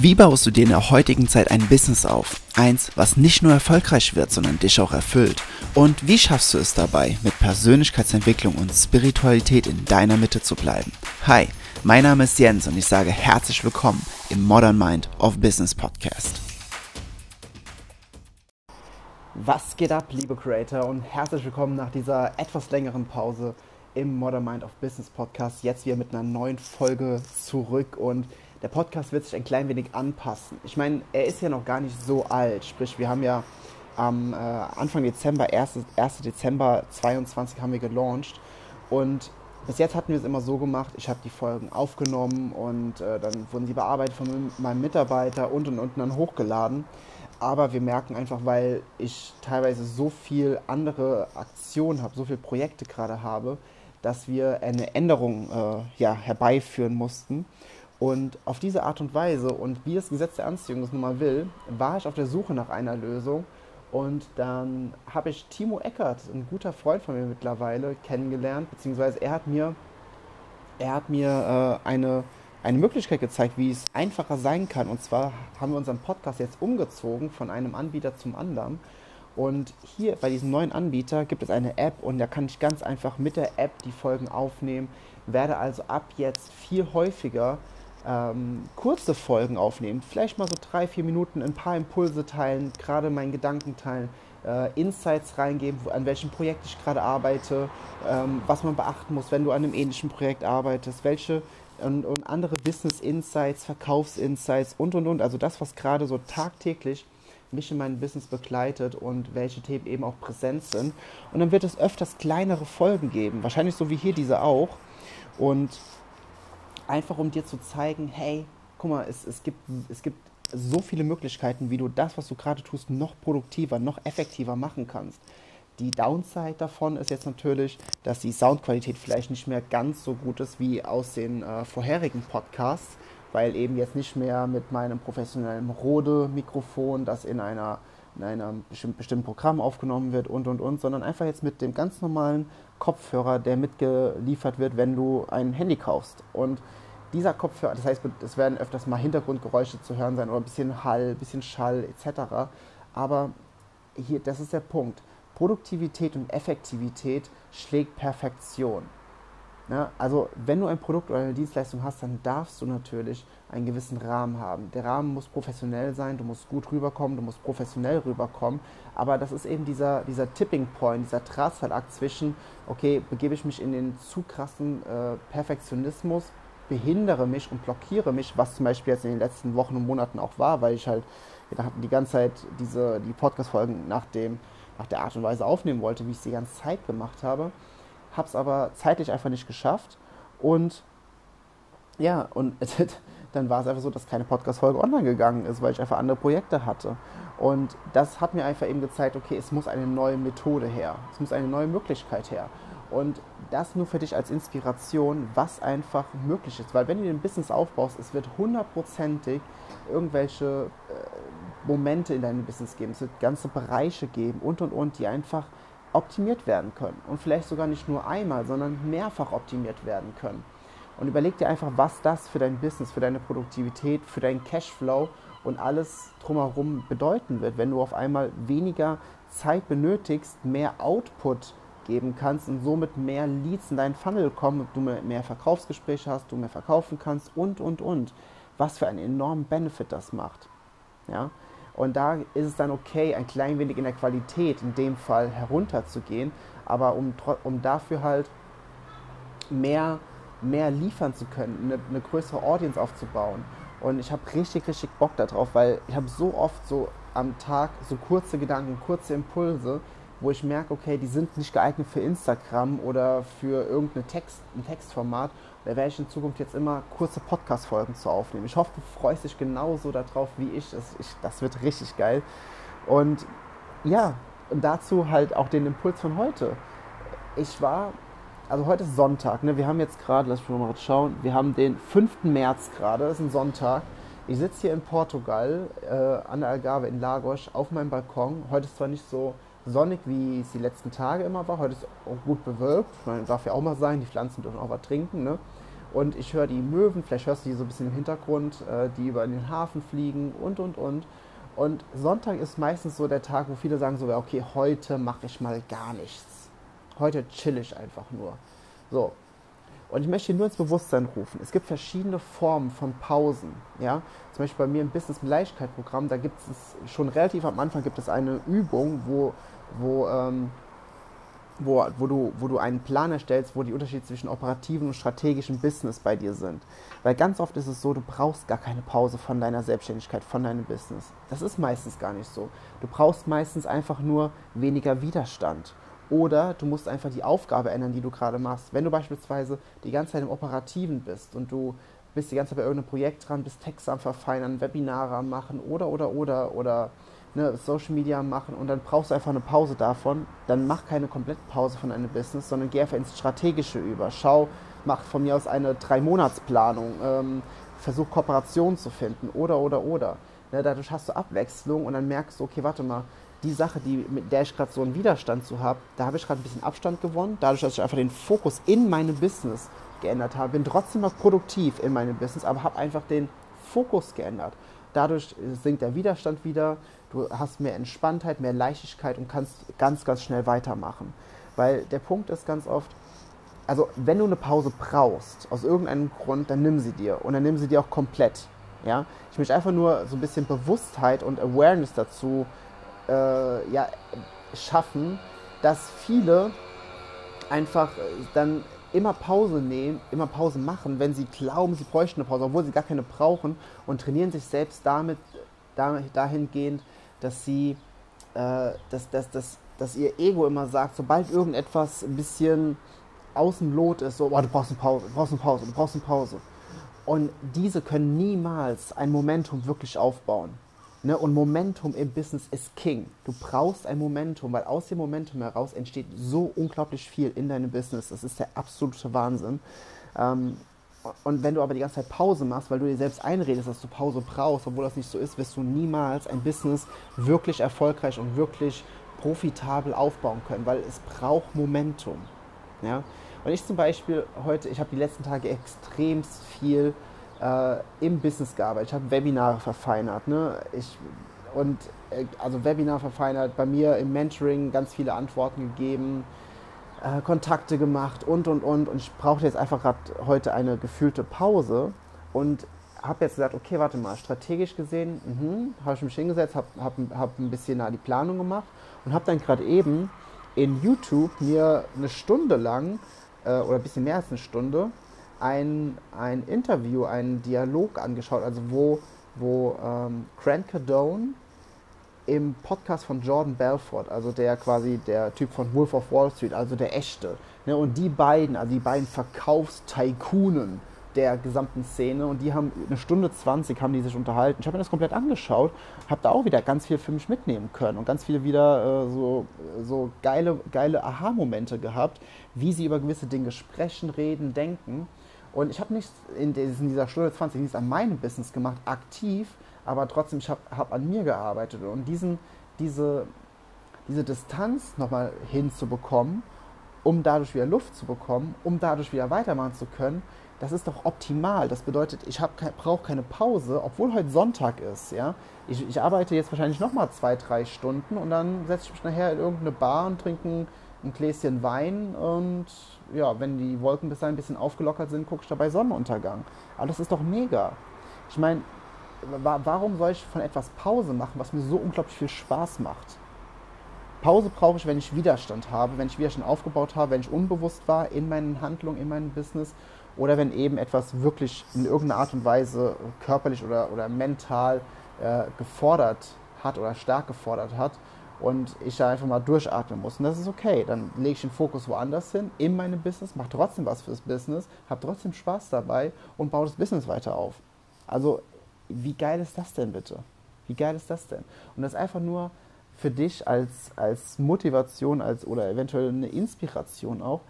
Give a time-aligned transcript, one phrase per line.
[0.00, 2.40] Wie baust du dir in der heutigen Zeit ein Business auf?
[2.54, 5.42] Eins, was nicht nur erfolgreich wird, sondern dich auch erfüllt.
[5.74, 10.92] Und wie schaffst du es dabei, mit Persönlichkeitsentwicklung und Spiritualität in deiner Mitte zu bleiben?
[11.26, 11.48] Hi,
[11.82, 14.00] mein Name ist Jens und ich sage herzlich willkommen
[14.30, 16.40] im Modern Mind of Business Podcast.
[19.34, 23.56] Was geht ab, liebe Creator, und herzlich willkommen nach dieser etwas längeren Pause
[23.96, 25.64] im Modern Mind of Business Podcast.
[25.64, 28.26] Jetzt wieder mit einer neuen Folge zurück und
[28.62, 30.58] der Podcast wird sich ein klein wenig anpassen.
[30.64, 32.64] Ich meine, er ist ja noch gar nicht so alt.
[32.64, 33.44] Sprich, wir haben ja
[33.96, 35.78] am äh, Anfang Dezember, 1.
[35.96, 36.18] 1.
[36.22, 38.40] Dezember 22 haben wir gelauncht.
[38.90, 39.30] Und
[39.66, 43.20] bis jetzt hatten wir es immer so gemacht, ich habe die Folgen aufgenommen und äh,
[43.20, 46.84] dann wurden sie bearbeitet von meinem Mitarbeiter und und und dann hochgeladen.
[47.40, 52.84] Aber wir merken einfach, weil ich teilweise so viel andere Aktionen habe, so viele Projekte
[52.84, 53.58] gerade habe,
[54.02, 57.44] dass wir eine Änderung äh, ja, herbeiführen mussten.
[57.98, 61.18] Und auf diese Art und Weise und wie das Gesetz der Anziehung es nun mal
[61.18, 63.44] will, war ich auf der Suche nach einer Lösung.
[63.90, 69.30] Und dann habe ich Timo Eckert, ein guter Freund von mir mittlerweile, kennengelernt, beziehungsweise er
[69.32, 69.74] hat mir,
[70.78, 72.22] er hat mir äh, eine,
[72.62, 74.88] eine Möglichkeit gezeigt, wie es einfacher sein kann.
[74.88, 78.78] Und zwar haben wir unseren Podcast jetzt umgezogen von einem Anbieter zum anderen.
[79.34, 82.82] Und hier bei diesem neuen Anbieter gibt es eine App und da kann ich ganz
[82.82, 84.88] einfach mit der App die Folgen aufnehmen,
[85.26, 87.58] werde also ab jetzt viel häufiger
[88.08, 93.10] ähm, kurze Folgen aufnehmen, vielleicht mal so drei, vier Minuten ein paar Impulse teilen, gerade
[93.10, 94.08] meinen Gedanken teilen,
[94.46, 97.68] äh, Insights reingeben, an welchem Projekt ich gerade arbeite,
[98.08, 101.42] ähm, was man beachten muss, wenn du an einem ähnlichen Projekt arbeitest, welche
[101.78, 107.06] und, und andere Business Insights, Verkaufsinsights und und und, also das, was gerade so tagtäglich
[107.52, 110.92] mich in meinem Business begleitet und welche Themen eben auch präsent sind.
[111.32, 114.68] Und dann wird es öfters kleinere Folgen geben, wahrscheinlich so wie hier diese auch.
[115.38, 115.70] Und
[116.88, 118.44] einfach um dir zu zeigen, hey,
[118.78, 119.58] guck mal, es, es, gibt,
[119.88, 120.18] es gibt
[120.52, 124.86] so viele Möglichkeiten, wie du das, was du gerade tust, noch produktiver, noch effektiver machen
[124.86, 125.20] kannst.
[125.78, 130.40] Die Downside davon ist jetzt natürlich, dass die Soundqualität vielleicht nicht mehr ganz so gut
[130.40, 132.96] ist wie aus den äh, vorherigen Podcasts,
[133.32, 137.78] weil eben jetzt nicht mehr mit meinem professionellen Rode-Mikrofon, das in einer
[138.18, 142.02] in einem bestimmten Programm aufgenommen wird und und und, sondern einfach jetzt mit dem ganz
[142.02, 142.46] normalen
[142.78, 146.22] Kopfhörer, der mitgeliefert wird, wenn du ein Handy kaufst.
[146.32, 146.60] Und
[147.12, 150.84] dieser Kopfhörer, das heißt, es werden öfters mal Hintergrundgeräusche zu hören sein oder ein bisschen
[150.84, 152.20] Hall, ein bisschen Schall etc.
[152.94, 153.30] Aber
[153.94, 155.02] hier, das ist der Punkt.
[155.34, 158.82] Produktivität und Effektivität schlägt Perfektion.
[159.70, 163.66] Ja, also wenn du ein Produkt oder eine Dienstleistung hast, dann darfst du natürlich einen
[163.66, 164.70] gewissen Rahmen haben.
[164.72, 168.60] Der Rahmen muss professionell sein, du musst gut rüberkommen, du musst professionell rüberkommen.
[168.94, 172.34] Aber das ist eben dieser, dieser Tipping Point, dieser Drahtseilakt zwischen,
[172.66, 176.32] okay, begebe ich mich in den zu krassen äh, Perfektionismus,
[176.70, 180.18] behindere mich und blockiere mich, was zum Beispiel jetzt in den letzten Wochen und Monaten
[180.18, 181.04] auch war, weil ich halt
[181.82, 184.06] die ganze Zeit diese, die Podcast-Folgen nach,
[184.78, 187.52] nach der Art und Weise aufnehmen wollte, wie ich es die ganze Zeit gemacht habe
[188.16, 189.98] habe es aber zeitlich einfach nicht geschafft.
[190.40, 190.82] Und
[191.98, 192.56] ja, und
[193.32, 196.16] dann war es einfach so, dass keine Podcast-Folge online gegangen ist, weil ich einfach andere
[196.16, 196.96] Projekte hatte.
[197.38, 200.96] Und das hat mir einfach eben gezeigt, okay, es muss eine neue Methode her.
[201.12, 202.48] Es muss eine neue Möglichkeit her.
[202.90, 203.20] Und
[203.50, 206.74] das nur für dich als Inspiration, was einfach möglich ist.
[206.74, 209.40] Weil wenn du ein Business aufbaust, es wird hundertprozentig
[209.90, 212.92] irgendwelche äh, Momente in deinem Business geben.
[212.92, 215.44] Es wird ganze Bereiche geben und und und, die einfach
[215.92, 217.00] optimiert werden können.
[217.08, 220.44] Und vielleicht sogar nicht nur einmal, sondern mehrfach optimiert werden können.
[220.98, 225.08] Und überleg dir einfach, was das für dein Business, für deine Produktivität, für deinen Cashflow
[225.44, 231.54] und alles drumherum bedeuten wird, wenn du auf einmal weniger Zeit benötigst, mehr Output
[231.86, 236.36] geben kannst und somit mehr Leads in deinen Funnel kommen, du mehr Verkaufsgespräche hast, du
[236.36, 238.12] mehr verkaufen kannst und, und, und.
[238.58, 240.48] Was für einen enormen Benefit das macht.
[241.06, 241.30] Ja?
[241.78, 245.30] Und da ist es dann okay, ein klein wenig in der Qualität in dem Fall
[245.30, 246.32] herunterzugehen,
[246.64, 248.28] aber um, um dafür halt
[249.48, 250.00] mehr,
[250.42, 253.44] mehr liefern zu können, eine, eine größere Audience aufzubauen.
[253.80, 257.70] Und ich habe richtig, richtig Bock darauf, weil ich habe so oft so am Tag
[257.88, 259.80] so kurze Gedanken, kurze Impulse,
[260.20, 264.66] wo ich merke, okay, die sind nicht geeignet für Instagram oder für irgendein Text, ein
[264.66, 265.30] Textformat.
[265.64, 268.46] Da werde ich in Zukunft jetzt immer kurze Podcast-Folgen zu aufnehmen.
[268.46, 270.70] Ich hoffe, du freust dich genauso darauf wie ich.
[270.70, 271.06] Das, ich.
[271.22, 272.22] das wird richtig geil.
[272.86, 273.26] Und
[273.84, 274.14] ja,
[274.50, 276.56] und dazu halt auch den Impuls von heute.
[277.36, 277.92] Ich war,
[278.48, 279.56] also heute ist Sonntag, ne?
[279.56, 282.24] wir haben jetzt gerade, lass mich mal schauen, wir haben den 5.
[282.24, 283.82] März gerade, das ist ein Sonntag.
[284.26, 285.94] Ich sitze hier in Portugal, äh,
[286.28, 288.44] an der Algarve in Lagos, auf meinem Balkon.
[288.50, 289.34] Heute ist zwar nicht so
[289.68, 291.58] sonnig, wie es die letzten Tage immer war.
[291.58, 292.90] Heute ist auch gut bewölkt.
[293.06, 295.24] Meine, darf ja auch mal sein, die Pflanzen dürfen auch was trinken.
[295.24, 295.38] Ne?
[295.92, 298.88] und ich höre die Möwen, vielleicht hörst du die so ein bisschen im Hintergrund, äh,
[298.96, 301.06] die über den Hafen fliegen und und und.
[301.56, 305.40] Und Sonntag ist meistens so der Tag, wo viele sagen so, okay, heute mache ich
[305.40, 306.48] mal gar nichts.
[306.98, 308.34] Heute chill ich einfach nur.
[308.90, 309.12] So.
[309.90, 311.40] Und ich möchte nur ins Bewusstsein rufen.
[311.42, 313.54] Es gibt verschiedene Formen von Pausen.
[313.78, 314.02] Ja?
[314.32, 317.82] Zum Beispiel bei mir im Business Leichtigkeit Programm, da gibt es schon relativ am Anfang
[317.82, 319.32] gibt es eine Übung, wo,
[319.78, 320.50] wo ähm,
[321.58, 325.58] wo, wo, du, wo du einen Plan erstellst, wo die Unterschiede zwischen operativen und strategischen
[325.58, 326.62] Business bei dir sind.
[327.02, 330.44] Weil ganz oft ist es so, du brauchst gar keine Pause von deiner Selbstständigkeit, von
[330.44, 331.12] deinem Business.
[331.30, 332.48] Das ist meistens gar nicht so.
[332.80, 335.74] Du brauchst meistens einfach nur weniger Widerstand.
[336.10, 338.72] Oder du musst einfach die Aufgabe ändern, die du gerade machst.
[338.72, 341.74] Wenn du beispielsweise die ganze Zeit im Operativen bist und du
[342.14, 345.60] bist die ganze Zeit bei irgendeinem Projekt dran, bist Texte am Verfeinern, Webinare am Machen
[345.60, 346.90] oder, oder, oder, oder
[347.34, 351.06] ne, Social Media machen und dann brauchst du einfach eine Pause davon, dann mach keine
[351.06, 354.10] komplette Pause von deinem Business, sondern geh einfach ins Strategische über.
[354.10, 354.48] Schau,
[354.84, 357.42] mach von mir aus eine Drei-Monats-Planung, ähm,
[357.78, 360.16] versuch Kooperation zu finden oder, oder, oder.
[360.50, 363.04] Ne, dadurch hast du Abwechslung und dann merkst du, okay, warte mal,
[363.42, 366.26] die Sache, die, mit der ich gerade so einen Widerstand zu habe, da habe ich
[366.26, 369.68] gerade ein bisschen Abstand gewonnen, dadurch, dass ich einfach den Fokus in meinem Business
[370.00, 373.28] geändert habe, bin trotzdem noch produktiv in meinem Business, aber habe einfach den
[373.72, 374.54] Fokus geändert.
[374.92, 376.78] Dadurch sinkt der Widerstand wieder,
[377.12, 381.12] du hast mehr Entspanntheit, mehr Leichtigkeit und kannst ganz, ganz schnell weitermachen.
[381.56, 382.90] Weil der Punkt ist ganz oft,
[383.66, 387.42] also wenn du eine Pause brauchst, aus irgendeinem Grund, dann nimm sie dir und dann
[387.42, 388.48] nimm sie dir auch komplett.
[388.88, 389.04] Ja?
[389.30, 392.46] Ich möchte einfach nur so ein bisschen Bewusstheit und Awareness dazu
[393.08, 393.88] äh, ja,
[394.54, 395.18] schaffen,
[395.62, 396.50] dass viele
[397.50, 397.90] einfach
[398.34, 402.64] dann immer Pause nehmen, immer Pause machen, wenn sie glauben, sie bräuchten eine Pause, obwohl
[402.64, 403.56] sie gar keine brauchen
[403.86, 405.18] und trainieren sich selbst damit
[405.76, 406.82] dahingehend,
[407.20, 407.76] dass sie,
[408.34, 412.76] äh, dass, dass, dass, dass ihr Ego immer sagt, sobald irgendetwas ein bisschen
[413.34, 415.94] außen Lot ist, so, oh, du brauchst eine Pause, du brauchst eine Pause, du brauchst
[415.94, 416.36] eine Pause.
[417.08, 420.50] Und diese können niemals ein Momentum wirklich aufbauen.
[421.02, 421.16] Ne?
[421.16, 423.06] Und Momentum im Business ist King.
[423.24, 427.70] Du brauchst ein Momentum, weil aus dem Momentum heraus entsteht so unglaublich viel in deinem
[427.70, 428.10] Business.
[428.10, 429.58] Das ist der absolute Wahnsinn.
[430.18, 430.58] Ähm,
[431.24, 433.80] und wenn du aber die ganze Zeit Pause machst, weil du dir selbst einredest, dass
[433.80, 438.18] du Pause brauchst, obwohl das nicht so ist, wirst du niemals ein Business wirklich erfolgreich
[438.18, 438.84] und wirklich
[439.22, 442.18] profitabel aufbauen können, weil es braucht Momentum.
[442.82, 443.02] Ja?
[443.44, 446.94] Und ich zum Beispiel heute, ich habe die letzten Tage extrem viel
[447.40, 448.88] äh, im Business gearbeitet.
[448.88, 450.26] Ich habe Webinare verfeinert.
[450.28, 450.60] Ne?
[450.72, 450.98] Ich,
[451.54, 451.78] und
[452.10, 456.24] äh, also Webinar verfeinert, bei mir im Mentoring ganz viele Antworten gegeben
[457.02, 458.88] äh, Kontakte gemacht und und und.
[458.88, 461.92] Und ich brauchte jetzt einfach gerade heute eine gefühlte Pause
[462.32, 462.66] und
[463.00, 466.94] habe jetzt gesagt, okay, warte mal, strategisch gesehen, mhm, habe ich mich hingesetzt, habe hab,
[467.14, 468.66] hab ein bisschen die Planung gemacht
[469.04, 470.10] und habe dann gerade eben
[470.56, 472.98] in YouTube mir eine Stunde lang
[473.48, 474.90] äh, oder ein bisschen mehr als eine Stunde
[475.40, 478.98] ein, ein Interview, einen Dialog angeschaut, also wo,
[479.36, 481.28] wo ähm, Grant Cardone
[482.26, 486.52] im Podcast von Jordan Belfort, also der quasi der Typ von Wolf of Wall Street,
[486.52, 487.36] also der echte.
[487.64, 490.80] Ne, und die beiden, also die beiden Verkaufstycoonen
[491.18, 494.60] der gesamten Szene und die haben eine Stunde 20 haben die sich unterhalten.
[494.60, 495.72] Ich habe mir das komplett angeschaut,
[496.08, 499.10] habe da auch wieder ganz viel für mich mitnehmen können und ganz viele wieder äh,
[499.10, 499.46] so,
[499.82, 502.20] so geile, geile Aha-Momente gehabt,
[502.54, 505.08] wie sie über gewisse Dinge sprechen, reden, denken.
[505.52, 509.48] Und ich habe nichts in, dieser Stunde 20 nichts an meinem Business gemacht, aktiv,
[509.84, 512.38] aber trotzdem, ich habe hab an mir gearbeitet und diesen,
[512.78, 513.26] diese,
[514.06, 516.44] diese Distanz nochmal hinzubekommen,
[517.04, 520.22] um dadurch wieder Luft zu bekommen, um dadurch wieder weitermachen zu können,
[520.60, 521.68] das ist doch optimal.
[521.68, 525.12] Das bedeutet, ich kein, brauche keine Pause, obwohl heute Sonntag ist.
[525.12, 525.34] Ja?
[525.68, 529.32] Ich, ich arbeite jetzt wahrscheinlich nochmal zwei, drei Stunden und dann setze ich mich nachher
[529.32, 530.66] in irgendeine Bar und trinke ein,
[531.04, 532.66] ein Gläschen Wein und
[533.14, 536.44] ja, wenn die Wolken bis dahin ein bisschen aufgelockert sind, gucke ich dabei Sonnenuntergang.
[536.76, 537.72] Aber das ist doch mega.
[538.28, 538.62] Ich meine,
[539.42, 543.16] warum soll ich von etwas Pause machen, was mir so unglaublich viel Spaß macht?
[544.22, 547.82] Pause brauche ich, wenn ich Widerstand habe, wenn ich Widerstand aufgebaut habe, wenn ich unbewusst
[547.86, 549.74] war in meinen Handlungen, in meinem Business
[550.16, 554.80] oder wenn eben etwas wirklich in irgendeiner Art und Weise körperlich oder, oder mental
[555.22, 557.92] äh, gefordert hat oder stark gefordert hat
[558.40, 560.18] und ich da einfach mal durchatmen muss.
[560.18, 560.84] Und das ist okay.
[560.86, 564.68] Dann lege ich den Fokus woanders hin, in meinem Business, mache trotzdem was fürs Business,
[564.90, 567.54] habe trotzdem Spaß dabei und baue das Business weiter auf.
[568.06, 568.42] Also
[568.88, 570.18] wie geil ist das denn bitte?
[570.66, 571.44] Wie geil ist das denn?
[571.76, 572.50] Und das einfach nur
[572.98, 577.42] für dich als, als Motivation als, oder eventuell eine Inspiration auch,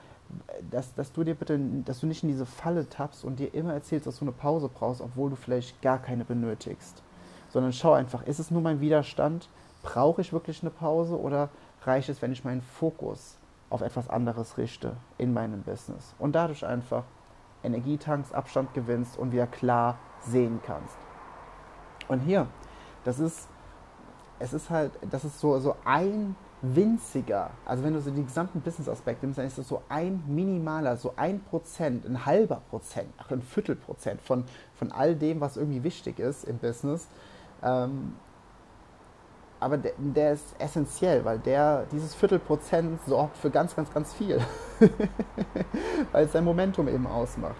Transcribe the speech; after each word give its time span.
dass, 0.70 0.94
dass 0.94 1.10
du 1.10 1.24
dir 1.24 1.34
bitte, 1.34 1.58
dass 1.86 2.00
du 2.00 2.06
nicht 2.06 2.22
in 2.22 2.28
diese 2.28 2.44
Falle 2.44 2.86
tappst 2.86 3.24
und 3.24 3.38
dir 3.38 3.54
immer 3.54 3.72
erzählst, 3.72 4.06
dass 4.06 4.18
du 4.18 4.26
eine 4.26 4.32
Pause 4.32 4.68
brauchst, 4.68 5.00
obwohl 5.00 5.30
du 5.30 5.36
vielleicht 5.36 5.80
gar 5.80 5.98
keine 5.98 6.26
benötigst. 6.26 7.02
Sondern 7.48 7.72
schau 7.72 7.94
einfach, 7.94 8.26
ist 8.26 8.38
es 8.38 8.50
nur 8.50 8.60
mein 8.60 8.82
Widerstand? 8.82 9.48
Brauche 9.82 10.20
ich 10.20 10.34
wirklich 10.34 10.62
eine 10.62 10.70
Pause 10.70 11.18
oder 11.18 11.48
reicht 11.82 12.10
es, 12.10 12.20
wenn 12.20 12.32
ich 12.32 12.44
meinen 12.44 12.60
Fokus 12.60 13.38
auf 13.70 13.80
etwas 13.80 14.10
anderes 14.10 14.58
richte 14.58 14.96
in 15.16 15.32
meinem 15.32 15.62
Business? 15.62 16.14
Und 16.18 16.34
dadurch 16.34 16.66
einfach 16.66 17.04
Energietanks 17.62 18.34
Abstand 18.34 18.74
gewinnst 18.74 19.18
und 19.18 19.32
wieder 19.32 19.46
klar 19.46 19.98
sehen 20.20 20.60
kannst. 20.62 20.98
Und 22.06 22.20
hier, 22.20 22.48
das 23.04 23.18
ist, 23.18 23.48
es 24.38 24.52
ist 24.52 24.70
halt, 24.70 24.92
das 25.10 25.24
ist 25.24 25.40
so, 25.40 25.58
so 25.58 25.76
ein 25.84 26.36
winziger, 26.60 27.50
also 27.64 27.84
wenn 27.84 27.94
du 27.94 28.00
so 28.00 28.10
die 28.10 28.24
gesamten 28.24 28.60
Business-Aspekte 28.60 29.26
nimmst, 29.26 29.38
dann 29.38 29.46
ist 29.46 29.58
das 29.58 29.68
so 29.68 29.82
ein 29.88 30.22
minimaler, 30.26 30.96
so 30.96 31.12
ein 31.16 31.40
Prozent, 31.40 32.04
ein 32.04 32.26
halber 32.26 32.62
Prozent, 32.70 33.08
ach 33.18 33.30
ein 33.30 33.42
Viertelprozent 33.42 34.20
von, 34.20 34.44
von 34.74 34.90
all 34.90 35.14
dem, 35.14 35.40
was 35.40 35.56
irgendwie 35.56 35.84
wichtig 35.84 36.18
ist 36.18 36.44
im 36.44 36.58
Business. 36.58 37.06
Ähm, 37.62 38.14
aber 39.60 39.76
der, 39.76 39.92
der, 39.98 40.32
ist 40.32 40.54
essentiell, 40.58 41.24
weil 41.24 41.38
der, 41.38 41.84
dieses 41.90 42.14
Viertelprozent 42.14 43.00
sorgt 43.06 43.36
für 43.36 43.50
ganz, 43.50 43.74
ganz, 43.74 43.92
ganz 43.92 44.14
viel. 44.14 44.40
weil 46.12 46.26
es 46.26 46.32
sein 46.32 46.44
Momentum 46.44 46.86
eben 46.88 47.06
ausmacht. 47.06 47.56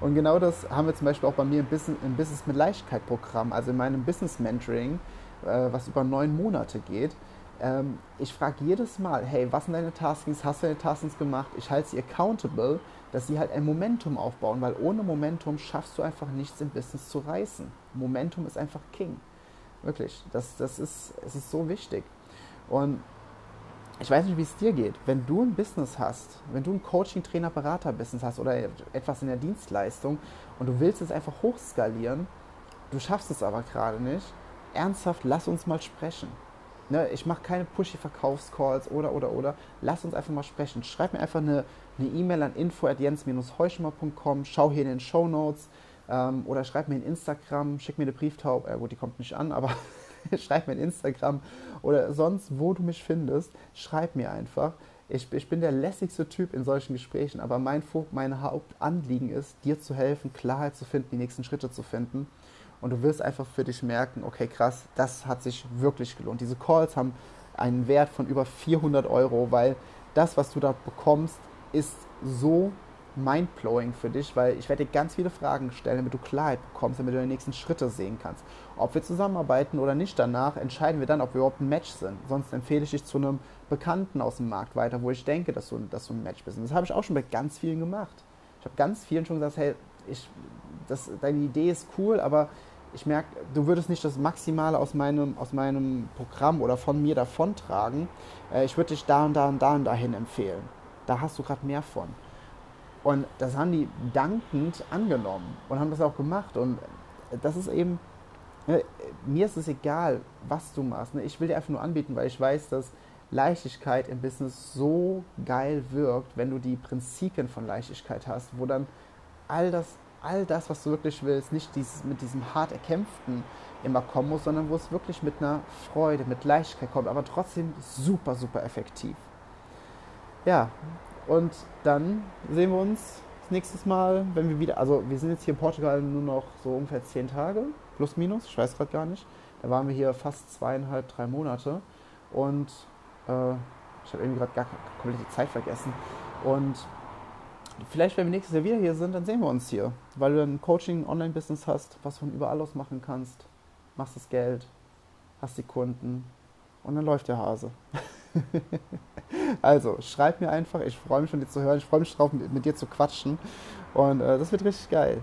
Und 0.00 0.14
genau 0.14 0.38
das 0.38 0.68
haben 0.70 0.86
wir 0.86 0.94
zum 0.94 1.06
Beispiel 1.06 1.28
auch 1.28 1.34
bei 1.34 1.44
mir 1.44 1.60
im 1.60 1.66
Business, 1.66 1.98
im 2.04 2.14
Business 2.16 2.46
mit 2.46 2.56
Leichtigkeit 2.56 3.04
Programm, 3.06 3.52
also 3.52 3.70
in 3.70 3.76
meinem 3.76 4.04
Business 4.04 4.38
Mentoring, 4.38 4.98
äh, 5.44 5.72
was 5.72 5.88
über 5.88 6.04
neun 6.04 6.36
Monate 6.36 6.78
geht. 6.80 7.14
Ähm, 7.60 7.98
ich 8.18 8.32
frage 8.32 8.64
jedes 8.64 8.98
Mal, 8.98 9.24
hey, 9.24 9.50
was 9.50 9.64
sind 9.64 9.74
deine 9.74 9.92
Taskings? 9.92 10.44
Hast 10.44 10.62
du 10.62 10.68
deine 10.68 10.78
Taskings 10.78 11.18
gemacht? 11.18 11.50
Ich 11.56 11.70
halte 11.70 11.88
sie 11.88 11.98
accountable, 11.98 12.80
dass 13.12 13.26
sie 13.26 13.38
halt 13.38 13.50
ein 13.50 13.64
Momentum 13.64 14.16
aufbauen, 14.16 14.60
weil 14.60 14.76
ohne 14.80 15.02
Momentum 15.02 15.58
schaffst 15.58 15.98
du 15.98 16.02
einfach 16.02 16.28
nichts 16.28 16.60
im 16.60 16.70
Business 16.70 17.08
zu 17.08 17.18
reißen. 17.20 17.70
Momentum 17.94 18.46
ist 18.46 18.58
einfach 18.58 18.80
King. 18.92 19.18
Wirklich. 19.82 20.24
Das, 20.32 20.56
das 20.56 20.78
ist, 20.78 21.14
es 21.24 21.34
ist 21.34 21.50
so 21.50 21.68
wichtig. 21.68 22.04
Und 22.68 23.00
ich 24.00 24.10
weiß 24.10 24.26
nicht, 24.26 24.36
wie 24.36 24.42
es 24.42 24.54
dir 24.56 24.72
geht. 24.72 24.94
Wenn 25.06 25.26
du 25.26 25.42
ein 25.42 25.54
Business 25.54 25.98
hast, 25.98 26.38
wenn 26.52 26.62
du 26.62 26.72
ein 26.72 26.82
Coaching, 26.82 27.22
Trainer, 27.22 27.50
Berater 27.50 27.92
Business 27.92 28.22
hast 28.22 28.38
oder 28.38 28.56
etwas 28.92 29.22
in 29.22 29.28
der 29.28 29.36
Dienstleistung 29.36 30.18
und 30.60 30.66
du 30.66 30.78
willst 30.78 31.02
es 31.02 31.10
einfach 31.10 31.42
hochskalieren, 31.42 32.28
du 32.92 33.00
schaffst 33.00 33.30
es 33.32 33.42
aber 33.42 33.62
gerade 33.62 34.00
nicht, 34.00 34.32
ernsthaft, 34.74 35.24
lass 35.24 35.48
uns 35.48 35.66
mal 35.66 35.80
sprechen. 35.80 36.28
Ne, 36.90 37.08
ich 37.10 37.26
mache 37.26 37.42
keine 37.42 37.64
pushy 37.66 37.98
Verkaufscalls 37.98 38.90
oder, 38.90 39.12
oder, 39.12 39.30
oder. 39.32 39.54
Lass 39.82 40.06
uns 40.06 40.14
einfach 40.14 40.32
mal 40.32 40.42
sprechen. 40.42 40.82
Schreib 40.82 41.12
mir 41.12 41.20
einfach 41.20 41.40
eine 41.40 41.64
E-Mail 41.98 42.40
e 42.40 42.44
an 42.44 42.54
info.jens-heuschmer.com. 42.54 44.46
Schau 44.46 44.70
hier 44.70 44.82
in 44.82 44.88
den 44.88 45.00
Show 45.00 45.28
Notes. 45.28 45.68
Ähm, 46.08 46.44
oder 46.46 46.64
schreib 46.64 46.88
mir 46.88 46.96
in 46.96 47.04
Instagram. 47.04 47.78
Schick 47.78 47.98
mir 47.98 48.04
eine 48.04 48.12
Brieftaube. 48.12 48.70
Äh, 48.70 48.78
gut, 48.78 48.90
die 48.90 48.96
kommt 48.96 49.18
nicht 49.18 49.34
an, 49.34 49.52
aber 49.52 49.70
schreib 50.38 50.66
mir 50.66 50.72
in 50.72 50.78
Instagram. 50.78 51.40
Oder 51.82 52.14
sonst, 52.14 52.58
wo 52.58 52.72
du 52.72 52.82
mich 52.82 53.04
findest. 53.04 53.52
Schreib 53.74 54.16
mir 54.16 54.30
einfach. 54.30 54.72
Ich, 55.10 55.30
ich 55.30 55.48
bin 55.48 55.60
der 55.60 55.72
lässigste 55.72 56.26
Typ 56.26 56.54
in 56.54 56.64
solchen 56.64 56.94
Gesprächen, 56.94 57.40
aber 57.40 57.58
mein, 57.58 57.82
mein 58.12 58.40
Hauptanliegen 58.40 59.30
ist, 59.30 59.56
dir 59.64 59.78
zu 59.78 59.94
helfen, 59.94 60.32
Klarheit 60.32 60.76
zu 60.76 60.86
finden, 60.86 61.08
die 61.12 61.16
nächsten 61.16 61.44
Schritte 61.44 61.70
zu 61.70 61.82
finden 61.82 62.26
und 62.80 62.90
du 62.90 63.02
wirst 63.02 63.22
einfach 63.22 63.46
für 63.46 63.64
dich 63.64 63.82
merken, 63.82 64.22
okay, 64.24 64.46
krass, 64.46 64.84
das 64.94 65.26
hat 65.26 65.42
sich 65.42 65.66
wirklich 65.76 66.16
gelohnt. 66.16 66.40
Diese 66.40 66.56
Calls 66.56 66.96
haben 66.96 67.14
einen 67.54 67.88
Wert 67.88 68.08
von 68.08 68.26
über 68.26 68.44
400 68.44 69.06
Euro, 69.06 69.48
weil 69.50 69.76
das, 70.14 70.36
was 70.36 70.52
du 70.52 70.60
da 70.60 70.74
bekommst, 70.84 71.38
ist 71.72 71.96
so 72.22 72.72
mindblowing 73.18 73.92
für 73.92 74.10
dich, 74.10 74.34
weil 74.36 74.56
ich 74.58 74.68
werde 74.68 74.84
dir 74.84 74.92
ganz 74.92 75.14
viele 75.16 75.30
Fragen 75.30 75.72
stellen, 75.72 75.96
damit 75.96 76.14
du 76.14 76.18
Klarheit 76.18 76.60
bekommst, 76.72 77.00
damit 77.00 77.14
du 77.14 77.20
die 77.20 77.26
nächsten 77.26 77.52
Schritte 77.52 77.90
sehen 77.90 78.18
kannst. 78.22 78.44
Ob 78.76 78.94
wir 78.94 79.02
zusammenarbeiten 79.02 79.78
oder 79.78 79.94
nicht 79.94 80.18
danach, 80.18 80.56
entscheiden 80.56 81.00
wir 81.00 81.06
dann, 81.06 81.20
ob 81.20 81.34
wir 81.34 81.40
überhaupt 81.40 81.60
ein 81.60 81.68
Match 81.68 81.90
sind. 81.90 82.16
Sonst 82.28 82.52
empfehle 82.52 82.84
ich 82.84 82.90
dich 82.90 83.04
zu 83.04 83.18
einem 83.18 83.40
Bekannten 83.68 84.20
aus 84.20 84.36
dem 84.36 84.48
Markt 84.48 84.76
weiter, 84.76 85.02
wo 85.02 85.10
ich 85.10 85.24
denke, 85.24 85.52
dass 85.52 85.68
du, 85.68 85.78
dass 85.90 86.06
du 86.06 86.14
ein 86.14 86.22
Match 86.22 86.44
bist. 86.44 86.58
Und 86.58 86.64
das 86.64 86.72
habe 86.72 86.84
ich 86.84 86.92
auch 86.92 87.02
schon 87.02 87.14
bei 87.14 87.22
ganz 87.22 87.58
vielen 87.58 87.80
gemacht. 87.80 88.24
Ich 88.60 88.64
habe 88.64 88.76
ganz 88.76 89.04
vielen 89.04 89.26
schon 89.26 89.36
gesagt, 89.36 89.56
hey, 89.56 89.74
ich, 90.06 90.28
das, 90.86 91.10
deine 91.20 91.38
Idee 91.38 91.70
ist 91.70 91.86
cool, 91.98 92.20
aber 92.20 92.48
ich 92.94 93.06
merke, 93.06 93.28
du 93.54 93.66
würdest 93.66 93.88
nicht 93.88 94.04
das 94.04 94.18
Maximale 94.18 94.78
aus 94.78 94.94
meinem, 94.94 95.36
aus 95.38 95.52
meinem 95.52 96.08
Programm 96.16 96.62
oder 96.62 96.76
von 96.76 97.00
mir 97.02 97.14
davontragen. 97.14 98.08
Äh, 98.52 98.64
ich 98.64 98.76
würde 98.76 98.90
dich 98.90 99.04
da 99.04 99.24
und 99.24 99.34
da 99.34 99.48
und 99.48 99.60
da 99.60 99.74
und 99.74 99.84
dahin 99.84 100.14
empfehlen. 100.14 100.62
Da 101.06 101.20
hast 101.20 101.38
du 101.38 101.42
gerade 101.42 101.64
mehr 101.64 101.82
von. 101.82 102.08
Und 103.04 103.26
das 103.38 103.56
haben 103.56 103.72
die 103.72 103.88
dankend 104.12 104.84
angenommen 104.90 105.56
und 105.68 105.78
haben 105.78 105.90
das 105.90 106.00
auch 106.00 106.16
gemacht. 106.16 106.56
Und 106.56 106.78
das 107.42 107.56
ist 107.56 107.68
eben, 107.68 107.98
ne, 108.66 108.82
mir 109.24 109.46
ist 109.46 109.56
es 109.56 109.68
egal, 109.68 110.20
was 110.48 110.72
du 110.74 110.82
machst. 110.82 111.14
Ne? 111.14 111.22
Ich 111.22 111.40
will 111.40 111.48
dir 111.48 111.56
einfach 111.56 111.70
nur 111.70 111.80
anbieten, 111.80 112.16
weil 112.16 112.26
ich 112.26 112.40
weiß, 112.40 112.68
dass 112.68 112.90
Leichtigkeit 113.30 114.08
im 114.08 114.20
Business 114.20 114.72
so 114.72 115.22
geil 115.44 115.84
wirkt, 115.90 116.36
wenn 116.36 116.50
du 116.50 116.58
die 116.58 116.76
Prinzipien 116.76 117.48
von 117.48 117.66
Leichtigkeit 117.66 118.26
hast, 118.26 118.50
wo 118.58 118.66
dann 118.66 118.86
all 119.46 119.70
das 119.70 119.86
all 120.22 120.44
das, 120.44 120.68
was 120.68 120.82
du 120.82 120.90
wirklich 120.90 121.22
willst, 121.22 121.52
nicht 121.52 121.74
dieses, 121.76 122.04
mit 122.04 122.20
diesem 122.20 122.54
hart 122.54 122.72
erkämpften 122.72 123.44
immer 123.84 124.00
kommen 124.00 124.28
muss, 124.28 124.44
sondern 124.44 124.68
wo 124.70 124.76
es 124.76 124.90
wirklich 124.90 125.22
mit 125.22 125.34
einer 125.40 125.60
Freude, 125.92 126.24
mit 126.24 126.44
Leichtigkeit 126.44 126.92
kommt, 126.92 127.08
aber 127.08 127.24
trotzdem 127.24 127.72
super, 127.78 128.34
super 128.34 128.64
effektiv. 128.64 129.16
Ja, 130.44 130.70
und 131.26 131.52
dann 131.84 132.24
sehen 132.50 132.70
wir 132.70 132.80
uns 132.80 133.22
nächstes 133.50 133.86
Mal, 133.86 134.26
wenn 134.34 134.48
wir 134.48 134.58
wieder, 134.58 134.78
also 134.78 135.04
wir 135.08 135.18
sind 135.18 135.30
jetzt 135.30 135.44
hier 135.44 135.54
in 135.54 135.60
Portugal 135.60 136.00
nur 136.00 136.22
noch 136.22 136.44
so 136.62 136.70
ungefähr 136.70 137.04
zehn 137.04 137.28
Tage, 137.28 137.64
plus 137.96 138.16
minus, 138.16 138.46
ich 138.46 138.58
weiß 138.58 138.76
gerade 138.76 138.90
gar 138.90 139.06
nicht. 139.06 139.26
Da 139.62 139.70
waren 139.70 139.88
wir 139.88 139.94
hier 139.94 140.14
fast 140.14 140.52
zweieinhalb, 140.52 141.08
drei 141.08 141.26
Monate 141.26 141.80
und 142.32 142.68
äh, 143.26 143.52
ich 144.04 144.12
habe 144.12 144.22
irgendwie 144.22 144.38
gerade 144.38 144.52
gar 144.54 144.66
komplett 145.02 145.20
die 145.20 145.34
Zeit 145.34 145.48
vergessen. 145.48 145.92
Und 146.44 146.76
vielleicht, 147.90 148.16
wenn 148.16 148.26
wir 148.26 148.30
nächstes 148.30 148.54
Jahr 148.54 148.64
wieder 148.64 148.76
hier 148.76 148.94
sind, 148.94 149.14
dann 149.14 149.24
sehen 149.24 149.40
wir 149.40 149.48
uns 149.48 149.68
hier. 149.68 149.92
Weil 150.16 150.34
du 150.34 150.42
ein 150.42 150.60
Coaching, 150.60 151.06
Online-Business 151.06 151.66
hast, 151.66 151.98
was 152.02 152.14
du 152.14 152.20
von 152.20 152.32
überall 152.32 152.60
aus 152.60 152.74
machen 152.74 153.00
kannst. 153.04 153.46
Machst 153.96 154.16
das 154.16 154.28
Geld, 154.28 154.66
hast 155.40 155.58
die 155.58 155.62
Kunden 155.62 156.24
und 156.84 156.94
dann 156.94 157.04
läuft 157.04 157.28
der 157.28 157.38
Hase. 157.38 157.70
also, 159.62 159.96
schreib 160.00 160.40
mir 160.40 160.50
einfach. 160.50 160.80
Ich 160.80 160.96
freue 160.96 161.22
mich 161.22 161.30
von 161.30 161.40
dir 161.40 161.48
zu 161.48 161.60
hören. 161.60 161.78
Ich 161.78 161.84
freue 161.84 162.00
mich 162.00 162.14
drauf, 162.14 162.32
mit, 162.32 162.52
mit, 162.52 162.64
dir 162.64 162.74
zu 162.74 162.86
quatschen. 162.86 163.38
Und 163.94 164.20
äh, 164.20 164.38
das 164.38 164.52
wird 164.52 164.64
richtig 164.64 164.90
geil. 164.90 165.20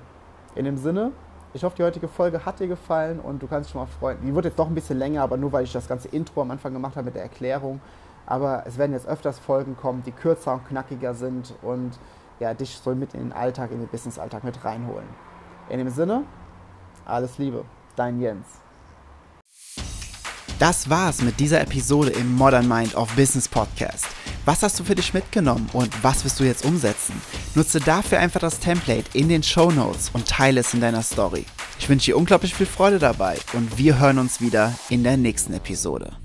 In 0.56 0.66
dem 0.66 0.78
Sinne, 0.78 1.12
ich 1.54 1.64
hoffe, 1.64 1.76
die 1.78 1.84
heutige 1.84 2.08
Folge 2.08 2.46
hat 2.46 2.60
dir 2.60 2.68
gefallen 2.68 3.20
und 3.20 3.42
du 3.42 3.48
kannst 3.48 3.70
dich 3.70 3.72
schon 3.72 3.82
mal 3.82 3.88
freuen. 3.88 4.18
Die 4.22 4.34
wird 4.36 4.46
jetzt 4.46 4.60
doch 4.60 4.68
ein 4.68 4.76
bisschen 4.76 4.98
länger, 4.98 5.22
aber 5.22 5.38
nur 5.38 5.52
weil 5.52 5.64
ich 5.64 5.72
das 5.72 5.88
ganze 5.88 6.10
Intro 6.10 6.42
am 6.42 6.52
Anfang 6.52 6.74
gemacht 6.74 6.96
habe 6.96 7.06
mit 7.06 7.16
der 7.16 7.24
Erklärung. 7.24 7.80
Aber 8.26 8.64
es 8.66 8.78
werden 8.78 8.94
jetzt 8.94 9.08
öfters 9.08 9.40
Folgen 9.40 9.78
kommen, 9.78 10.04
die 10.04 10.12
kürzer 10.12 10.54
und 10.54 10.68
knackiger 10.68 11.14
sind 11.14 11.54
und 11.62 11.98
ja, 12.40 12.54
dich 12.54 12.80
so 12.84 12.94
mit 12.94 13.14
in 13.14 13.22
den 13.22 13.34
Alltag, 13.34 13.72
in 13.72 13.80
den 13.80 13.88
Business-Alltag 13.88 14.44
mit 14.44 14.64
reinholen. 14.64 15.08
In 15.70 15.80
dem 15.80 15.90
Sinne, 15.90 16.24
alles 17.06 17.38
Liebe, 17.38 17.66
dein 17.96 18.20
Jens. 18.20 18.46
Das 20.60 20.90
war's 20.90 21.22
mit 21.22 21.40
dieser 21.40 21.60
Episode 21.62 22.12
im 22.12 22.34
Modern 22.34 22.68
Mind 22.68 22.96
of 22.96 23.14
Business 23.16 23.48
Podcast. 23.48 24.06
Was 24.46 24.64
hast 24.64 24.80
du 24.80 24.84
für 24.84 24.96
dich 24.96 25.14
mitgenommen 25.14 25.68
und 25.74 26.04
was 26.04 26.24
wirst 26.24 26.40
du 26.40 26.44
jetzt 26.44 26.64
umsetzen? 26.64 27.20
Nutze 27.56 27.80
dafür 27.80 28.20
einfach 28.20 28.40
das 28.40 28.60
Template 28.60 29.18
in 29.18 29.28
den 29.28 29.44
Show 29.44 29.72
Notes 29.72 30.12
und 30.14 30.28
teile 30.28 30.62
es 30.62 30.74
in 30.74 30.82
deiner 30.82 31.02
Story. 31.02 31.46
Ich 31.80 31.90
wünsche 31.90 32.12
dir 32.12 32.18
unglaublich 32.18 32.54
viel 32.54 32.68
Freude 32.68 33.00
dabei 33.00 33.38
und 33.54 33.78
wir 33.78 34.00
hören 34.00 34.20
uns 34.20 34.40
wieder 34.40 34.74
in 34.90 35.04
der 35.04 35.18
nächsten 35.18 35.54
Episode. 35.54 36.25